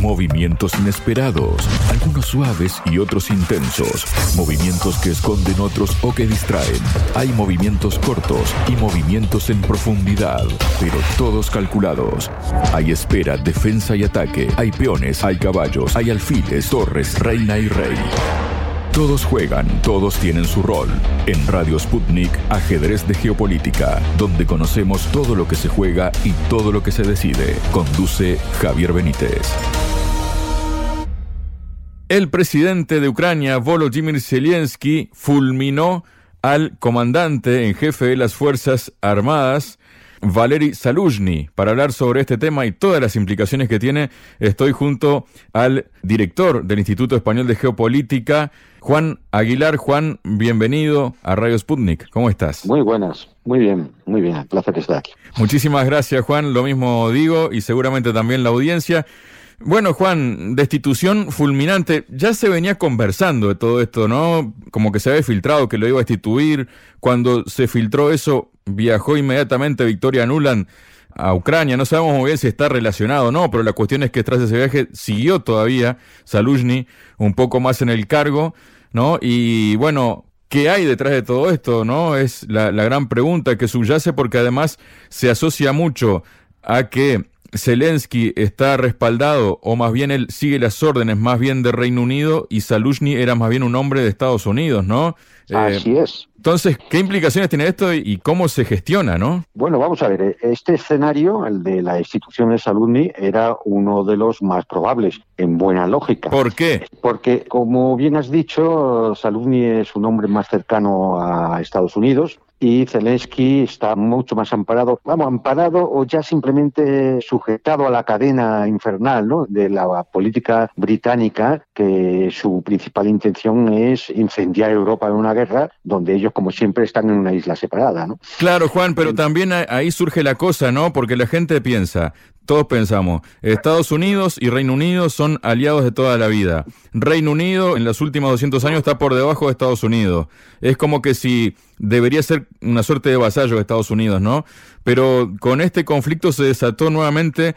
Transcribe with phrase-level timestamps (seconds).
[0.00, 4.06] Movimientos inesperados, algunos suaves y otros intensos.
[4.34, 6.80] Movimientos que esconden otros o que distraen.
[7.14, 10.46] Hay movimientos cortos y movimientos en profundidad,
[10.80, 12.30] pero todos calculados.
[12.72, 14.48] Hay espera, defensa y ataque.
[14.56, 17.98] Hay peones, hay caballos, hay alfiles, torres, reina y rey.
[18.92, 20.88] Todos juegan, todos tienen su rol.
[21.26, 26.72] En Radio Sputnik, ajedrez de geopolítica, donde conocemos todo lo que se juega y todo
[26.72, 27.56] lo que se decide.
[27.70, 29.54] Conduce Javier Benítez.
[32.08, 36.04] El presidente de Ucrania, Volodymyr Zelensky, fulminó
[36.42, 39.78] al comandante en jefe de las Fuerzas Armadas,
[40.20, 41.48] Valery Saluzhny.
[41.54, 46.64] Para hablar sobre este tema y todas las implicaciones que tiene, estoy junto al director
[46.64, 49.76] del Instituto Español de Geopolítica, Juan Aguilar.
[49.76, 52.08] Juan, bienvenido a Radio Sputnik.
[52.10, 52.66] ¿Cómo estás?
[52.66, 54.46] Muy buenas, muy bien, muy bien.
[54.48, 55.12] Placer estar aquí.
[55.36, 56.52] Muchísimas gracias, Juan.
[56.52, 59.06] Lo mismo digo y seguramente también la audiencia.
[59.62, 62.06] Bueno, Juan, destitución fulminante.
[62.08, 64.54] Ya se venía conversando de todo esto, ¿no?
[64.70, 66.68] Como que se había filtrado que lo iba a destituir.
[66.98, 70.66] Cuando se filtró eso, viajó inmediatamente Victoria Nuland
[71.14, 71.76] a Ucrania.
[71.76, 74.40] No sabemos muy bien si está relacionado o no, pero la cuestión es que tras
[74.40, 76.86] ese viaje siguió todavía Saluzhny
[77.18, 78.54] un poco más en el cargo,
[78.92, 79.18] ¿no?
[79.20, 82.16] Y bueno, ¿qué hay detrás de todo esto, no?
[82.16, 86.22] Es la, la gran pregunta que subyace porque además se asocia mucho
[86.62, 91.72] a que Zelensky está respaldado, o más bien él sigue las órdenes más bien de
[91.72, 95.16] Reino Unido y Saluzhny era más bien un hombre de Estados Unidos, ¿no?
[95.48, 96.28] Eh, Así es.
[96.36, 99.44] Entonces, ¿qué implicaciones tiene esto y cómo se gestiona, no?
[99.52, 104.04] Bueno, vamos a ver, eh, este escenario, el de la institución de Saluzhny, era uno
[104.04, 106.30] de los más probables, en buena lógica.
[106.30, 106.86] ¿Por qué?
[107.02, 112.84] Porque, como bien has dicho, Saluzhny es un hombre más cercano a Estados Unidos, y
[112.86, 119.26] Zelensky está mucho más amparado, vamos, amparado o ya simplemente sujetado a la cadena infernal
[119.26, 119.46] ¿no?
[119.48, 126.14] de la política británica, que su principal intención es incendiar Europa en una guerra donde
[126.14, 128.06] ellos, como siempre, están en una isla separada.
[128.06, 128.20] ¿no?
[128.38, 130.92] Claro, Juan, pero también ahí surge la cosa, ¿no?
[130.92, 132.12] Porque la gente piensa,
[132.50, 136.64] todos pensamos, Estados Unidos y Reino Unido son aliados de toda la vida.
[136.92, 140.26] Reino Unido en los últimos 200 años está por debajo de Estados Unidos.
[140.60, 144.44] Es como que si debería ser una suerte de vasallo de Estados Unidos, ¿no?
[144.82, 147.54] Pero con este conflicto se desató nuevamente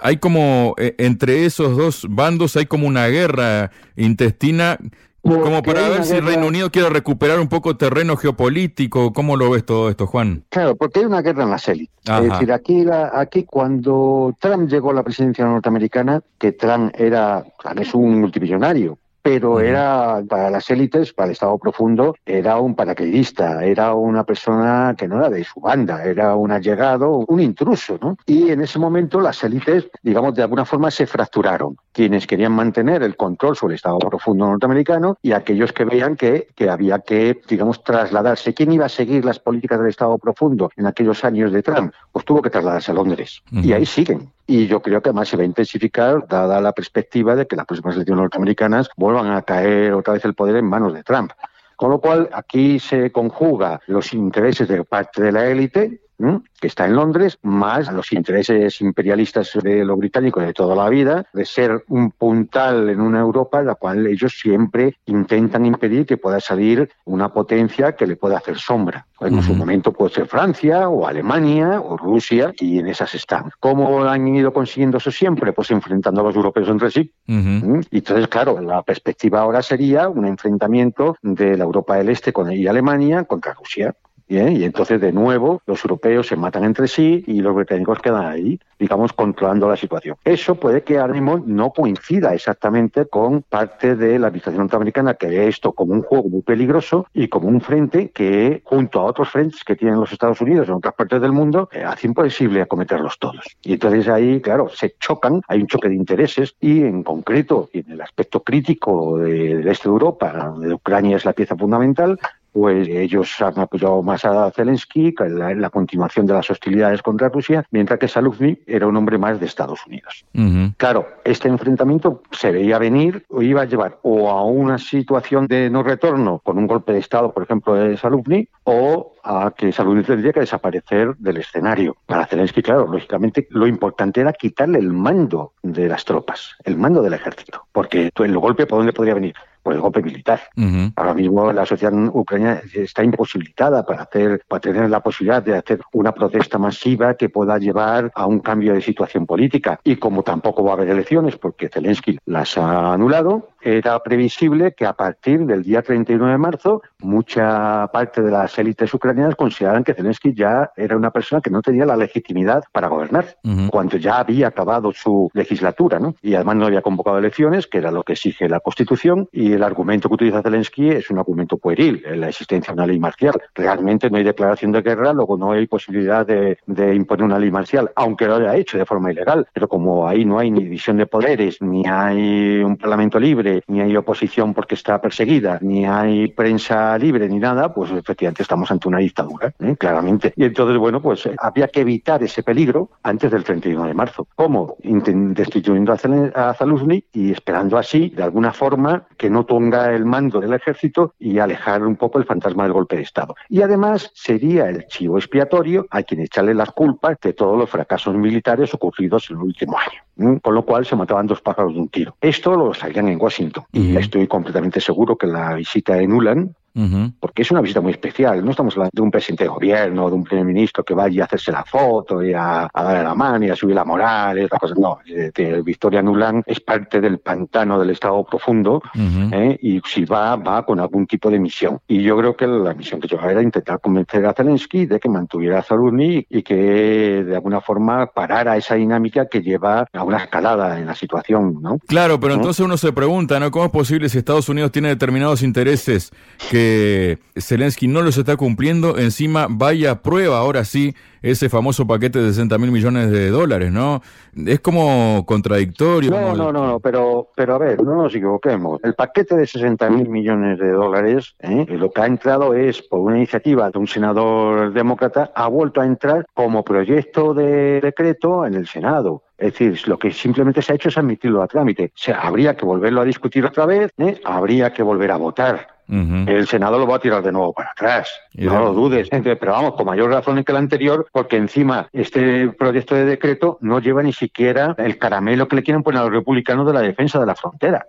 [0.00, 4.76] hay como eh, entre esos dos bandos hay como una guerra intestina
[5.22, 9.64] como para ver si Reino Unido quiere recuperar un poco terreno geopolítico, ¿cómo lo ves
[9.64, 10.44] todo esto, Juan?
[10.48, 11.94] Claro, porque hay una guerra en las élites.
[12.04, 17.44] Es decir, aquí, aquí cuando Trump llegó a la presidencia norteamericana, que Trump era,
[17.80, 23.64] es un multimillonario, pero era para las élites, para el Estado profundo, era un paracaidista,
[23.64, 28.16] era una persona que no era de su banda, era un allegado, un intruso, ¿no?
[28.26, 31.76] Y en ese momento las élites, digamos, de alguna forma se fracturaron.
[31.92, 36.48] Quienes querían mantener el control sobre el Estado profundo norteamericano y aquellos que veían que,
[36.54, 38.54] que había que, digamos, trasladarse.
[38.54, 41.92] ¿Quién iba a seguir las políticas del Estado profundo en aquellos años de Trump?
[42.10, 43.42] Pues tuvo que trasladarse a Londres.
[43.50, 44.30] Y ahí siguen.
[44.46, 47.66] Y yo creo que además se va a intensificar, dada la perspectiva de que las
[47.66, 51.32] próximas elecciones norteamericanas vuelvan a caer otra vez el poder en manos de Trump.
[51.76, 56.01] Con lo cual, aquí se conjuga los intereses de parte de la élite,
[56.60, 61.26] que está en Londres, más los intereses imperialistas de los británicos de toda la vida,
[61.32, 66.16] de ser un puntal en una Europa en la cual ellos siempre intentan impedir que
[66.16, 69.06] pueda salir una potencia que le pueda hacer sombra.
[69.20, 73.50] En su momento puede ser Francia o Alemania o Rusia y en esas están.
[73.60, 75.52] ¿Cómo han ido consiguiendo eso siempre?
[75.52, 77.12] Pues enfrentando a los europeos entre sí.
[77.26, 82.50] Y entonces, claro, la perspectiva ahora sería un enfrentamiento de la Europa del Este con
[82.52, 83.94] y Alemania contra Rusia.
[84.32, 88.58] Y entonces, de nuevo, los europeos se matan entre sí y los británicos quedan ahí,
[88.78, 90.16] digamos, controlando la situación.
[90.24, 95.26] Eso puede que ahora mismo no coincida exactamente con parte de la administración norteamericana que
[95.26, 99.28] ve esto como un juego muy peligroso y como un frente que, junto a otros
[99.28, 103.18] frentes que tienen los Estados Unidos en otras partes del mundo, eh, hace imposible acometerlos
[103.18, 103.44] todos.
[103.62, 107.90] Y entonces ahí, claro, se chocan, hay un choque de intereses y, en concreto, en
[107.90, 112.18] el aspecto crítico del este de Europa, donde Ucrania es la pieza fundamental,
[112.52, 117.64] pues ellos han apoyado más a Zelensky en la, continuación de las hostilidades contra Rusia,
[117.70, 120.24] mientras que Saluzny era un hombre más de Estados Unidos.
[120.76, 125.70] Claro, este enfrentamiento se veía venir o iba a llevar o a una situación de
[125.70, 130.02] no retorno con un golpe de Estado, por ejemplo, de Saluzny, o a que Saluzny
[130.02, 131.96] tendría que desaparecer del escenario.
[132.06, 137.02] Para Zelensky, claro, lógicamente lo importante era quitarle el mando de las tropas, el mando
[137.02, 140.40] del ejército, porque el golpe por dónde podría venir por el golpe militar.
[140.96, 145.80] Ahora mismo la sociedad ucraniana está imposibilitada para hacer, para tener la posibilidad de hacer
[145.92, 149.80] una protesta masiva que pueda llevar a un cambio de situación política.
[149.84, 154.84] Y como tampoco va a haber elecciones, porque Zelensky las ha anulado, era previsible que
[154.84, 159.94] a partir del día 31 de marzo mucha parte de las élites ucranianas consideraran que
[159.94, 163.36] Zelensky ya era una persona que no tenía la legitimidad para gobernar,
[163.70, 166.14] cuando ya había acabado su legislatura, ¿no?
[166.22, 169.62] Y además no había convocado elecciones, que era lo que exige la Constitución, y el
[169.62, 173.34] argumento que utiliza Zelensky es un argumento pueril, la existencia de una ley marcial.
[173.54, 176.58] Realmente no hay declaración de guerra, luego no hay posibilidad de,
[176.94, 180.38] imponer una ley marcial, aunque lo haya hecho de forma ilegal, pero como ahí no
[180.38, 185.00] hay ni división de poderes, ni hay un parlamento libre, ni hay oposición porque está
[185.00, 189.76] perseguida, ni hay prensa libre, ni nada, pues efectivamente estamos ante una dictadura, ¿eh?
[189.78, 190.32] claramente.
[190.36, 194.26] Y entonces, bueno, pues eh, había que evitar ese peligro antes del 31 de marzo.
[194.34, 194.76] ¿Cómo?
[194.82, 199.41] Destituyendo a Zaluzny y esperando así, de alguna forma, que no
[199.94, 203.34] el mando del ejército y alejar un poco el fantasma del golpe de Estado.
[203.48, 208.14] Y además sería el chivo expiatorio a quien echarle las culpas de todos los fracasos
[208.14, 210.40] militares ocurridos en el último año.
[210.40, 212.16] Con lo cual se mataban dos pájaros de un tiro.
[212.20, 216.54] Esto lo salían en Washington y estoy completamente seguro que la visita en Ulan
[217.20, 218.44] porque es una visita muy especial.
[218.44, 221.26] No estamos hablando de un presidente de gobierno, de un primer ministro que vaya a
[221.26, 224.78] hacerse la foto y a, darle la mano y a subir la moral y cosas.
[224.78, 224.98] No,
[225.64, 229.58] Victoria Nuland es parte del pantano del Estado profundo ¿eh?
[229.60, 231.78] y si va, va con algún tipo de misión.
[231.86, 235.08] Y yo creo que la misión que llevaba era intentar convencer a Zelensky de que
[235.08, 240.18] mantuviera a Zaluzny y que de alguna forma parara esa dinámica que lleva a una
[240.18, 241.58] escalada en la situación.
[241.60, 241.78] ¿no?
[241.86, 243.50] Claro, pero entonces uno se pregunta, ¿no?
[243.50, 246.10] ¿Cómo es posible si Estados Unidos tiene determinados intereses
[246.50, 246.61] que
[247.36, 252.58] Zelensky no los está cumpliendo, encima vaya prueba ahora sí ese famoso paquete de 60
[252.58, 254.02] mil millones de dólares, ¿no?
[254.34, 256.10] Es como contradictorio.
[256.10, 258.80] No, no, no, pero, pero a ver, no nos equivoquemos.
[258.82, 261.64] El paquete de 60 mil millones de dólares, ¿eh?
[261.68, 265.86] lo que ha entrado es por una iniciativa de un senador demócrata, ha vuelto a
[265.86, 269.22] entrar como proyecto de decreto en el Senado.
[269.38, 271.86] Es decir, lo que simplemente se ha hecho es admitirlo a trámite.
[271.86, 274.20] O sea, habría que volverlo a discutir otra vez, ¿eh?
[274.24, 275.71] habría que volver a votar.
[275.92, 279.10] El Senado lo va a tirar de nuevo para atrás, no lo dudes.
[279.10, 283.78] pero vamos, con mayor razón que el anterior, porque encima este proyecto de decreto no
[283.78, 287.20] lleva ni siquiera el caramelo que le quieren poner a los republicanos de la defensa
[287.20, 287.86] de la frontera.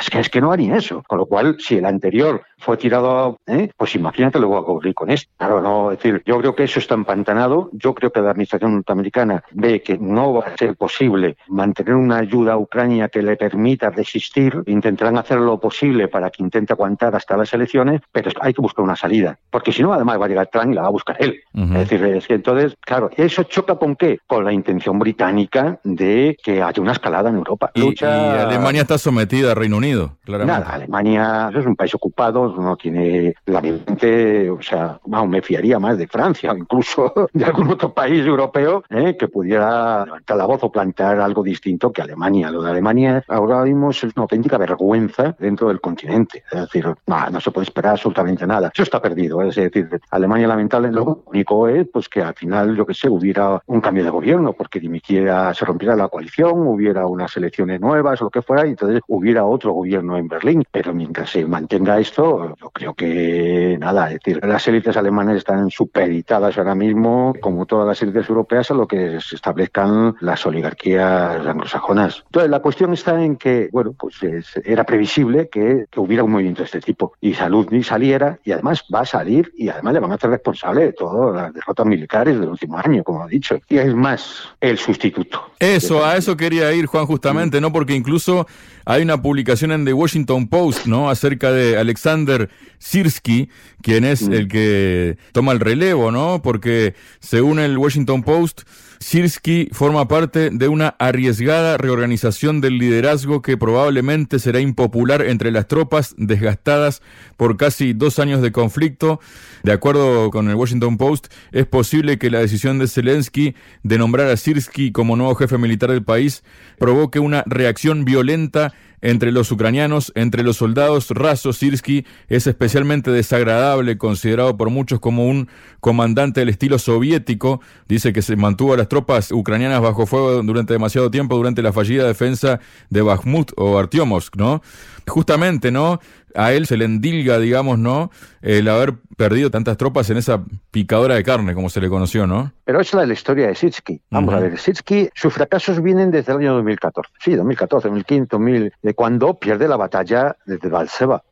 [0.00, 1.02] Es que es que no haría eso.
[1.06, 3.70] Con lo cual, si el anterior fue tirado, ¿eh?
[3.76, 5.30] pues imagínate lo que va a ocurrir con esto.
[5.36, 7.70] Claro, no, es decir, yo creo que eso está empantanado.
[7.72, 12.18] Yo creo que la administración norteamericana ve que no va a ser posible mantener una
[12.18, 14.62] ayuda a Ucrania que le permita resistir.
[14.66, 18.84] Intentarán hacer lo posible para que intente aguantar hasta las elecciones, pero hay que buscar
[18.84, 19.38] una salida.
[19.50, 21.40] Porque si no, además va a llegar Trump y la va a buscar él.
[21.54, 24.18] Es decir, es que entonces, claro, ¿eso choca con qué?
[24.26, 27.70] Con la intención británica de que haya una escalada en Europa.
[27.74, 29.89] y Alemania está sometida a Reino Unido,
[30.26, 35.98] Nada, Alemania es un país ocupado, no tiene la mente, o sea, me fiaría más
[35.98, 39.16] de Francia, incluso de algún otro país europeo ¿eh?
[39.16, 42.50] que pudiera levantar la voz o plantear algo distinto que Alemania.
[42.50, 46.44] Lo de Alemania ahora vimos es una auténtica vergüenza dentro del continente.
[46.50, 48.70] Es decir, no, se puede esperar absolutamente nada.
[48.72, 49.42] Eso está perdido.
[49.42, 53.60] Es decir, Alemania lamentable lo único es pues que al final, yo que sé, hubiera
[53.66, 58.24] un cambio de gobierno, porque dimitiera, se rompiera la coalición, hubiera unas elecciones nuevas o
[58.24, 60.64] lo que fuera, y entonces hubiera otro gobierno en Berlín.
[60.70, 65.70] Pero mientras se mantenga esto, yo creo que nada, es decir, las élites alemanas están
[65.70, 71.46] superitadas ahora mismo, como todas las élites europeas, a lo que se establezcan las oligarquías
[71.46, 72.22] anglosajonas.
[72.26, 74.16] Entonces, la cuestión está en que, bueno, pues
[74.64, 78.84] era previsible que, hubiera un movimiento de este tipo y Salud ni saliera y además
[78.92, 82.38] va a salir y además le van a hacer responsable de todas las derrotas militares
[82.38, 83.58] del último año, como ha dicho.
[83.68, 85.42] Y es más, el sustituto.
[85.58, 87.72] Eso, a eso quería ir, Juan, justamente, ¿no?
[87.72, 88.46] Porque incluso
[88.86, 91.10] hay una publicación en The Washington Post, ¿no?
[91.10, 92.48] Acerca de Alexander
[92.78, 93.48] Sirsky,
[93.82, 94.32] quien es mm.
[94.32, 96.40] el que toma el relevo, ¿no?
[96.42, 98.62] Porque según el Washington Post,
[99.00, 105.68] Sirsky forma parte de una arriesgada reorganización del liderazgo que probablemente será impopular entre las
[105.68, 107.00] tropas desgastadas
[107.38, 109.18] por casi dos años de conflicto.
[109.62, 114.28] De acuerdo con el Washington Post, es posible que la decisión de Zelensky de nombrar
[114.28, 116.44] a Sirsky como nuevo jefe militar del país
[116.78, 121.10] provoque una reacción violenta entre los ucranianos, entre los soldados.
[121.10, 125.48] Raso Sirsky es especialmente desagradable, considerado por muchos como un
[125.80, 127.60] comandante del estilo soviético.
[127.88, 131.72] Dice que se mantuvo a las tropas ucranianas bajo fuego durante demasiado tiempo durante la
[131.72, 134.62] fallida defensa de Bakhmut o Artyomovsk, ¿no?
[135.10, 136.00] Justamente, ¿no?
[136.34, 138.10] A él se le endilga, digamos, ¿no?
[138.40, 142.52] El haber perdido tantas tropas en esa picadora de carne, como se le conoció, ¿no?
[142.64, 144.00] Pero es la historia de Sitsky.
[144.10, 147.12] Vamos a ver, Sitsky, sus fracasos vienen desde el año 2014.
[147.22, 151.22] Sí, 2014, 2015, 2000, de cuando pierde la batalla desde Valseva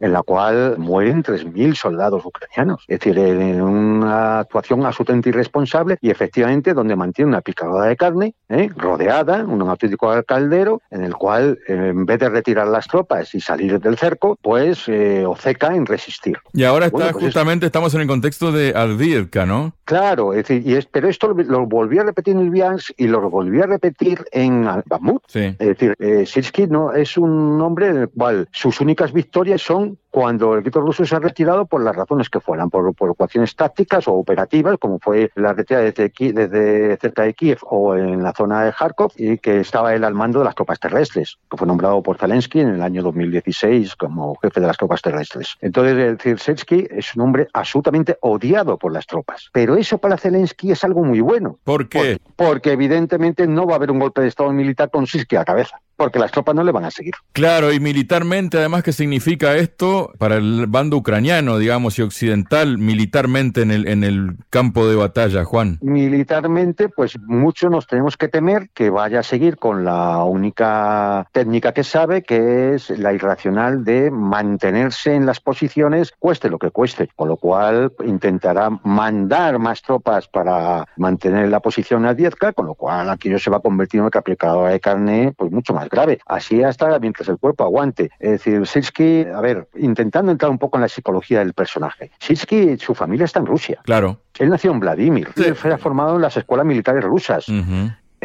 [0.00, 2.84] en la cual mueren 3.000 soldados ucranianos.
[2.88, 8.34] Es decir, en una actuación absolutamente irresponsable y efectivamente donde mantiene una picadora de carne
[8.48, 8.68] ¿eh?
[8.76, 13.80] rodeada, un auténtico caldero, en el cual en vez de retirar las tropas y salir
[13.80, 16.36] del cerco, pues eh, oceca en resistir.
[16.52, 19.72] Y ahora está pues justamente, estamos en el contexto de Alvirka, ¿no?
[19.84, 23.06] Claro, es decir, y es, pero esto lo, volví a repetir en el Bians y
[23.06, 25.22] lo volví a repetir en Bakhmut.
[25.32, 29.85] Es decir, eh, Sirsky no, es un hombre en el cual sus únicas victorias son
[29.86, 33.10] don't cuando el ejército ruso se ha retirado por las razones que fueran, por, por
[33.10, 38.22] ecuaciones tácticas o operativas, como fue la retirada desde, desde cerca de Kiev o en
[38.22, 41.58] la zona de Kharkov, y que estaba él al mando de las tropas terrestres, que
[41.58, 45.54] fue nombrado por Zelensky en el año 2016 como jefe de las tropas terrestres.
[45.60, 49.50] Entonces, Zelensky es un hombre absolutamente odiado por las tropas.
[49.52, 51.58] Pero eso para Zelensky es algo muy bueno.
[51.62, 52.18] ¿Por qué?
[52.18, 55.44] Porque, porque evidentemente no va a haber un golpe de Estado militar con Sirsky a
[55.44, 57.14] cabeza porque las tropas no le van a seguir.
[57.32, 63.62] Claro, y militarmente, además, ¿qué significa esto para el bando ucraniano, digamos, y occidental, militarmente
[63.62, 65.78] en el, en el campo de batalla, Juan?
[65.80, 71.72] Militarmente, pues mucho nos tenemos que temer que vaya a seguir con la única técnica
[71.72, 77.08] que sabe, que es la irracional de mantenerse en las posiciones, cueste lo que cueste,
[77.14, 82.74] con lo cual intentará mandar más tropas para mantener la posición a Diezca, con lo
[82.74, 86.18] cual aquello se va a convertir en una capicadora de carne, pues mucho más grave.
[86.26, 88.10] Así hasta mientras el cuerpo aguante.
[88.18, 92.10] Es decir, Sirsky, a ver, intentando entrar un poco en la psicología del personaje.
[92.18, 93.80] Sirsky, su familia está en Rusia.
[93.82, 94.20] Claro.
[94.38, 95.28] Él nació en Vladimir.
[95.36, 97.46] Él fue formado en las escuelas militares rusas.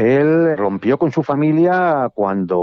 [0.02, 2.58] Él rompió con su familia cuando,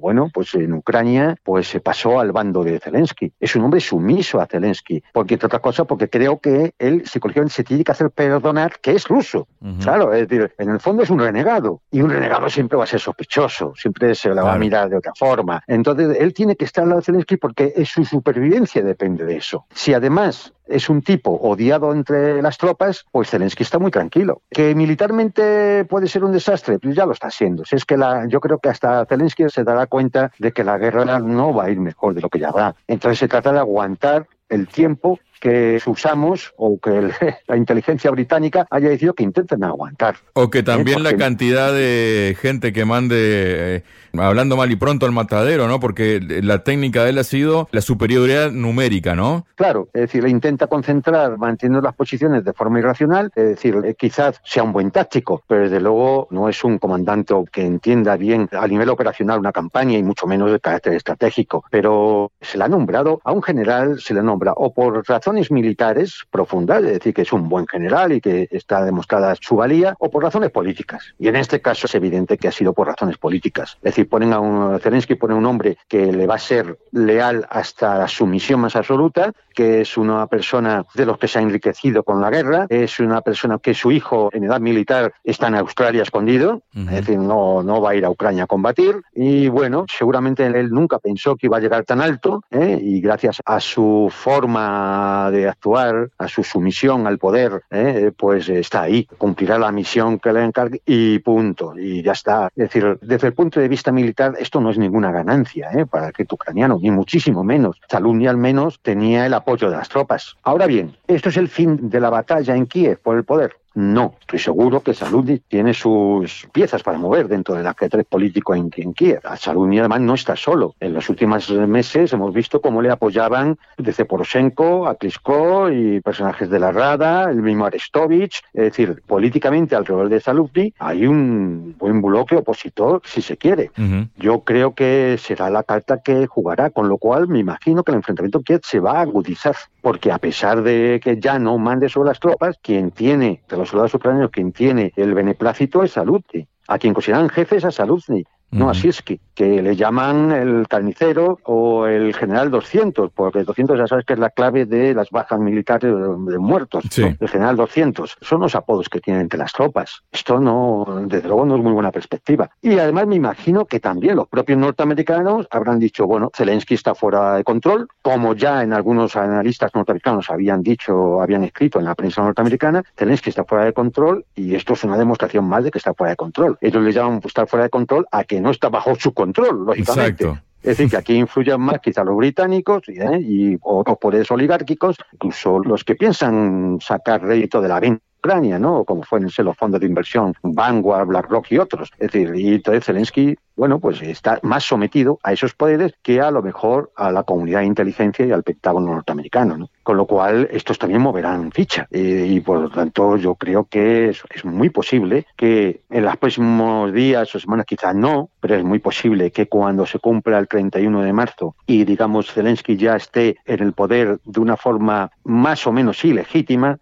[0.00, 3.32] bueno, pues en Ucrania, pues se pasó al bando de Zelensky.
[3.40, 7.54] Es un hombre sumiso a Zelensky, porque entre otras cosas, porque creo que él psicológicamente
[7.54, 9.48] se tiene que hacer perdonar que es ruso.
[9.80, 12.86] Claro, es decir, en el fondo es un renegado, y un renegado siempre va a
[12.86, 15.64] ser sospechoso, siempre se le va a mirar de otra forma.
[15.66, 19.66] Entonces, él tiene que estar al lado de Zelensky porque su supervivencia depende de eso.
[19.74, 24.42] Si además es un tipo odiado entre las tropas, pues Zelensky está muy tranquilo.
[24.50, 27.64] Que militarmente puede ser un desastre, pues ya lo está siendo.
[27.64, 30.78] Si es que la, yo creo que hasta Zelensky se dará cuenta de que la
[30.78, 32.74] guerra no va a ir mejor de lo que ya va.
[32.86, 37.10] Entonces se trata de aguantar el tiempo que usamos o que
[37.46, 40.16] la inteligencia británica haya decidido que intenten aguantar.
[40.32, 43.82] O que también la cantidad de gente que mande, eh,
[44.16, 45.80] hablando mal y pronto al matadero, ¿no?
[45.80, 49.44] Porque la técnica de él ha sido la superioridad numérica, ¿no?
[49.54, 54.40] Claro, es decir, intenta concentrar manteniendo las posiciones de forma irracional, es decir, eh, quizás
[54.44, 58.66] sea un buen táctico, pero desde luego no es un comandante que entienda bien a
[58.66, 63.20] nivel operacional una campaña y mucho menos de carácter estratégico, pero se le ha nombrado,
[63.24, 67.32] a un general se le nombra o por razón militares profundas, es decir, que es
[67.32, 71.14] un buen general y que está demostrada su valía, o por razones políticas.
[71.18, 73.76] Y en este caso es evidente que ha sido por razones políticas.
[73.76, 77.46] Es decir, ponen a un Zelensky pone un hombre que le va a ser leal
[77.50, 82.02] hasta su misión más absoluta, que es una persona de los que se ha enriquecido
[82.02, 86.02] con la guerra, es una persona que su hijo en edad militar está en Australia
[86.02, 90.44] escondido, es decir, no, no va a ir a Ucrania a combatir, y bueno, seguramente
[90.44, 92.78] él nunca pensó que iba a llegar tan alto, ¿eh?
[92.80, 98.12] y gracias a su forma de actuar, a su sumisión al poder, ¿eh?
[98.16, 102.48] pues está ahí, cumplirá la misión que le encargue y punto, y ya está.
[102.48, 105.86] Es decir, desde el punto de vista militar, esto no es ninguna ganancia ¿eh?
[105.86, 107.80] para el ejército ucraniano, ni muchísimo menos.
[107.88, 110.36] Saluni al menos tenía el apoyo de las tropas.
[110.42, 113.56] Ahora bien, esto es el fin de la batalla en Kiev por el poder.
[113.74, 118.70] No, estoy seguro que Saluni tiene sus piezas para mover dentro del ajedrez político en,
[118.76, 119.20] en Kiev.
[119.36, 120.74] Saluni además no está solo.
[120.78, 126.48] En los últimos meses hemos visto cómo le apoyaban desde Poroshenko a Klitschko y personajes
[126.50, 128.42] de la Rada, el mismo Arestovich.
[128.52, 133.72] Es decir, políticamente alrededor de Saluni hay un buen bloque opositor, si se quiere.
[134.16, 137.96] Yo creo que será la carta que jugará, con lo cual me imagino que el
[137.96, 141.88] enfrentamiento en Kiev se va a agudizar, porque a pesar de que ya no mande
[141.88, 146.46] sobre las tropas, quien tiene los soldados ucranianos quien tiene el beneplácito es Saluzny.
[146.68, 151.86] A quien consideran jefes a Saluzny, no a Sirsky que le llaman el carnicero o
[151.86, 155.40] el general 200, porque el 200 ya sabes que es la clave de las bajas
[155.40, 156.84] militares de muertos.
[156.96, 160.02] El general 200 son los apodos que tienen entre las tropas.
[160.12, 162.50] Esto no, desde luego, no es muy buena perspectiva.
[162.62, 167.34] Y además me imagino que también los propios norteamericanos habrán dicho, bueno, Zelensky está fuera
[167.34, 172.22] de control, como ya en algunos analistas norteamericanos habían dicho, habían escrito en la prensa
[172.22, 175.92] norteamericana, Zelensky está fuera de control y esto es una demostración más de que está
[175.94, 176.56] fuera de control.
[176.60, 180.26] Ellos le llaman estar fuera de control a que no está bajo su control lógicamente.
[180.62, 183.20] Es decir, que aquí influyen más quizá los británicos ¿eh?
[183.20, 188.84] y otros poderes oligárquicos, incluso los que piensan sacar rédito de la venta Ucrania, ¿no?
[188.84, 191.90] Como fueron los fondos de inversión Vanguard, BlackRock y otros.
[191.98, 196.30] Es decir, y entonces Zelensky bueno, pues está más sometido a esos poderes que a
[196.30, 199.56] lo mejor a la comunidad de inteligencia y al Pentágono norteamericano.
[199.56, 199.70] ¿no?
[199.82, 201.86] Con lo cual, estos también moverán ficha.
[201.90, 206.16] Eh, y por lo tanto, yo creo que es, es, muy posible que en los
[206.16, 210.48] próximos días o semanas, quizás no, pero es muy posible que cuando se cumpla el
[210.48, 215.66] 31 de marzo y, digamos, Zelensky ya esté en el poder de una forma más
[215.66, 216.78] o menos ilegítima,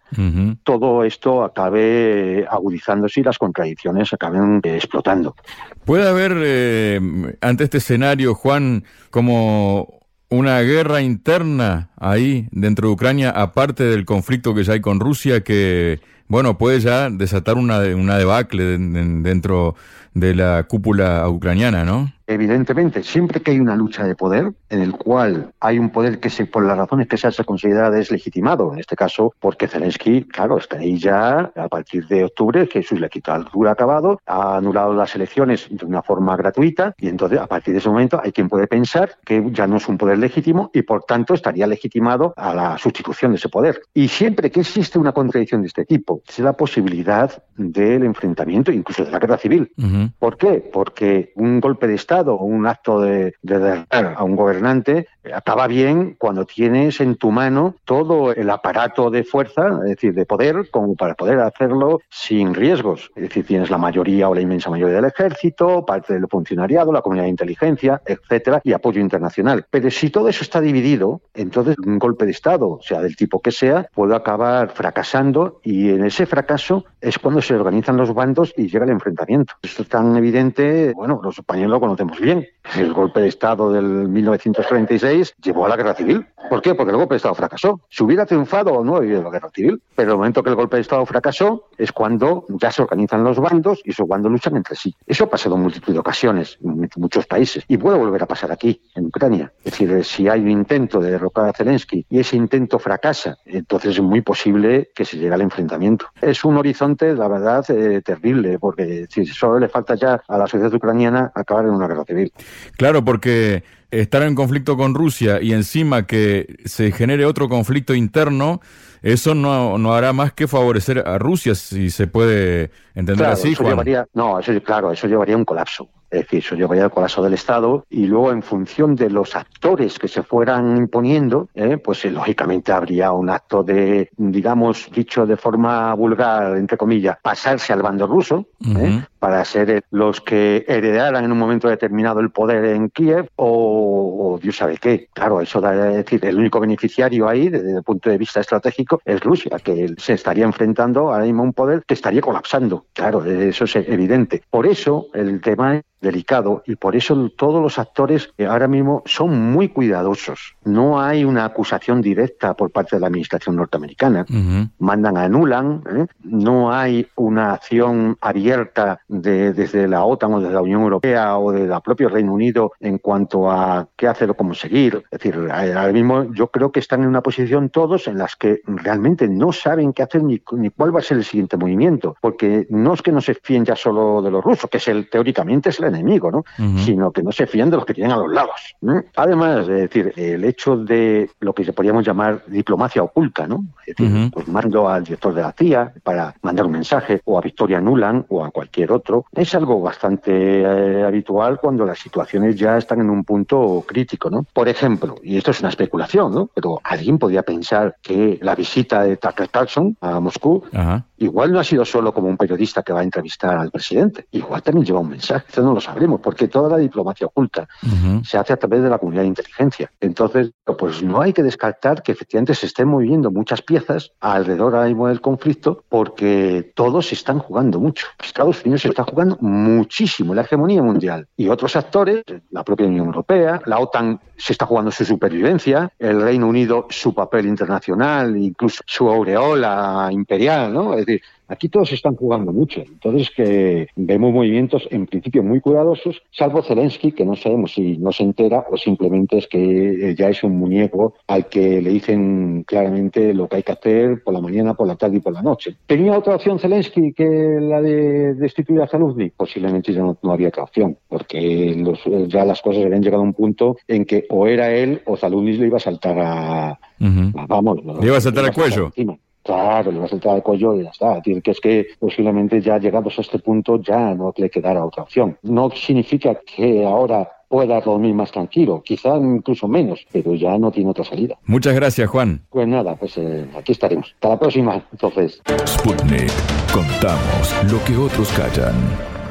[0.63, 5.35] todo esto acabe agudizándose y las contradicciones acaben eh, explotando.
[5.85, 6.33] Puede haber.
[6.37, 13.83] Eh, eh, ante este escenario, Juan, como una guerra interna ahí dentro de Ucrania, aparte
[13.83, 18.77] del conflicto que ya hay con Rusia, que, bueno, puede ya desatar una, una debacle
[18.77, 19.75] dentro
[20.13, 22.11] de la cúpula ucraniana, ¿no?
[22.25, 26.29] Evidentemente, siempre que hay una lucha de poder, en el cual hay un poder que
[26.29, 30.57] se, por las razones que se ha considerado deslegitimado, en este caso porque Zelensky, claro,
[30.57, 35.13] está ahí ya a partir de octubre, que su legislatura ha acabado, ha anulado las
[35.15, 38.67] elecciones de una forma gratuita y entonces a partir de ese momento hay quien puede
[38.67, 42.77] pensar que ya no es un poder legítimo y por tanto estaría legitimado a la
[42.77, 43.81] sustitución de ese poder.
[43.93, 49.03] Y siempre que existe una contradicción de este tipo, se da posibilidad del enfrentamiento, incluso
[49.03, 49.71] de la guerra civil.
[50.19, 50.67] ¿Por qué?
[50.71, 56.15] Porque un golpe de Estado o un acto de, de a un gobernante acaba bien
[56.17, 60.95] cuando tienes en tu mano todo el aparato de fuerza, es decir, de poder, como
[60.95, 63.11] para poder hacerlo sin riesgos.
[63.15, 67.01] Es decir, tienes la mayoría o la inmensa mayoría del ejército, parte del funcionariado, la
[67.01, 69.65] comunidad de inteligencia, etcétera, y apoyo internacional.
[69.69, 73.51] Pero si todo eso está dividido, entonces un golpe de Estado, sea del tipo que
[73.51, 78.69] sea, puede acabar fracasando y en ese fracaso es cuando se organizan los bandos y
[78.69, 79.55] llega el enfrentamiento.
[79.61, 82.47] Esto es tan evidente, bueno, los españoles lo conocemos bien.
[82.75, 86.25] El golpe de Estado del 1936 llevó a la guerra civil.
[86.49, 86.73] ¿Por qué?
[86.73, 87.81] Porque el golpe de Estado fracasó.
[87.89, 89.81] Si hubiera triunfado o no, hubiera la guerra civil.
[89.95, 93.39] Pero el momento que el golpe de Estado fracasó es cuando ya se organizan los
[93.39, 94.95] bandos y eso cuando luchan entre sí.
[95.05, 98.51] Eso ha pasado en multitud de ocasiones en muchos países y puede volver a pasar
[98.51, 99.51] aquí, en Ucrania.
[99.63, 103.91] Es decir, si hay un intento de derrocar a Zelensky y ese intento fracasa, entonces
[103.91, 106.07] es muy posible que se llegue al enfrentamiento.
[106.21, 110.47] Es un horizonte, la verdad, eh, terrible, porque si solo le falta ya a la
[110.47, 112.31] sociedad ucraniana acabar en una guerra civil.
[112.77, 118.61] Claro, porque estar en conflicto con Rusia y encima que se genere otro conflicto interno,
[119.01, 123.85] eso no, no hará más que favorecer a Rusia, si se puede entender así, Juan.
[124.13, 125.89] no, eso, claro, eso llevaría a un colapso.
[126.13, 129.97] Es decir, eso llevaría al colapso del Estado y luego en función de los actores
[129.97, 135.37] que se fueran imponiendo, eh, pues eh, lógicamente habría un acto de, digamos, dicho de
[135.37, 138.45] forma vulgar, entre comillas, pasarse al bando ruso
[138.77, 144.39] eh, para ser los que heredaran en un momento determinado el poder en Kiev o,
[144.41, 145.07] Dios sabe qué.
[145.13, 149.01] Claro, eso da es decir, el único beneficiario ahí, desde el punto de vista estratégico,
[149.03, 152.85] es Rusia, que se estaría enfrentando ahora mismo a un poder que estaría colapsando.
[152.93, 154.43] Claro, eso es evidente.
[154.49, 159.69] Por eso el tema delicado y por eso todos los actores ahora mismo son muy
[159.69, 160.55] cuidadosos.
[160.65, 164.25] No hay una acusación directa por parte de la administración norteamericana.
[164.77, 165.81] Mandan, anulan.
[165.89, 166.05] ¿eh?
[166.23, 171.51] No hay una acción abierta de, desde la OTAN o desde la Unión Europea o
[171.51, 175.03] del propio Reino Unido en cuanto a qué hacer o cómo seguir.
[175.09, 178.61] Es decir, ahora mismo yo creo que están en una posición todos en las que
[178.65, 182.15] realmente no saben qué hacer ni, ni cuál va a ser el siguiente movimiento.
[182.19, 185.09] Porque no es que no se fíen ya solo de los rusos, que es el,
[185.09, 186.43] teóricamente es el enemigo, ¿no?
[186.77, 188.75] Sino que no se fían de los que tienen a los lados.
[189.15, 193.65] Además, es decir, el hecho de lo que se podríamos llamar diplomacia oculta, ¿no?
[193.85, 197.41] Es decir, pues mando al director de la CIA para mandar un mensaje, o a
[197.41, 202.77] Victoria Nuland, o a cualquier otro, es algo bastante eh, habitual cuando las situaciones ya
[202.77, 204.45] están en un punto crítico, ¿no?
[204.53, 206.49] Por ejemplo, y esto es una especulación, ¿no?
[206.53, 210.63] Pero alguien podría pensar que la visita de Tucker Carlson a Moscú
[211.23, 214.61] igual no ha sido solo como un periodista que va a entrevistar al presidente, igual
[214.61, 217.67] también lleva un mensaje, esto no lo sabemos, porque toda la diplomacia oculta
[218.23, 219.91] se hace a través de la comunidad de inteligencia.
[219.99, 224.87] Entonces, pues no hay que descartar que efectivamente se estén moviendo muchas piezas alrededor ahora
[224.87, 228.07] mismo del conflicto, porque todos se están jugando mucho.
[228.23, 233.07] Estados Unidos se está jugando muchísimo la hegemonía mundial y otros actores, la propia Unión
[233.07, 238.83] Europea, la OTAN se está jugando su supervivencia, el Reino Unido su papel internacional, incluso
[238.85, 240.93] su aureola imperial, ¿no?
[240.93, 242.81] Es decir, decir, aquí todos están jugando mucho.
[242.81, 248.11] Entonces que vemos movimientos en principio muy cuidadosos, salvo Zelensky, que no sabemos si no
[248.11, 252.63] se entera o simplemente es que eh, ya es un muñeco al que le dicen
[252.65, 255.41] claramente lo que hay que hacer por la mañana, por la tarde y por la
[255.41, 255.75] noche.
[255.85, 259.31] ¿Tenía otra opción Zelensky que la de destituir a Zaluzny?
[259.31, 261.83] Posiblemente ya no, había otra opción, porque
[262.27, 265.53] ya las cosas habían llegado a un punto en que o era él o Zaluzny
[265.53, 266.79] le iba a saltar a...
[266.99, 268.91] vamos, le iba a saltar al cuello.
[269.43, 271.17] Claro, le va a saltar el cuello y ya está.
[271.17, 274.85] Es decir, que es que posiblemente ya llegados a este punto ya no le quedará
[274.85, 275.37] otra opción.
[275.43, 280.89] No significa que ahora pueda dormir más tranquilo, quizá incluso menos, pero ya no tiene
[280.89, 281.37] otra salida.
[281.45, 282.41] Muchas gracias, Juan.
[282.49, 284.11] Pues nada, pues eh, aquí estaremos.
[284.15, 285.39] Hasta la próxima, entonces.
[285.67, 286.31] Sputnik,
[286.73, 289.22] contamos lo que otros callan.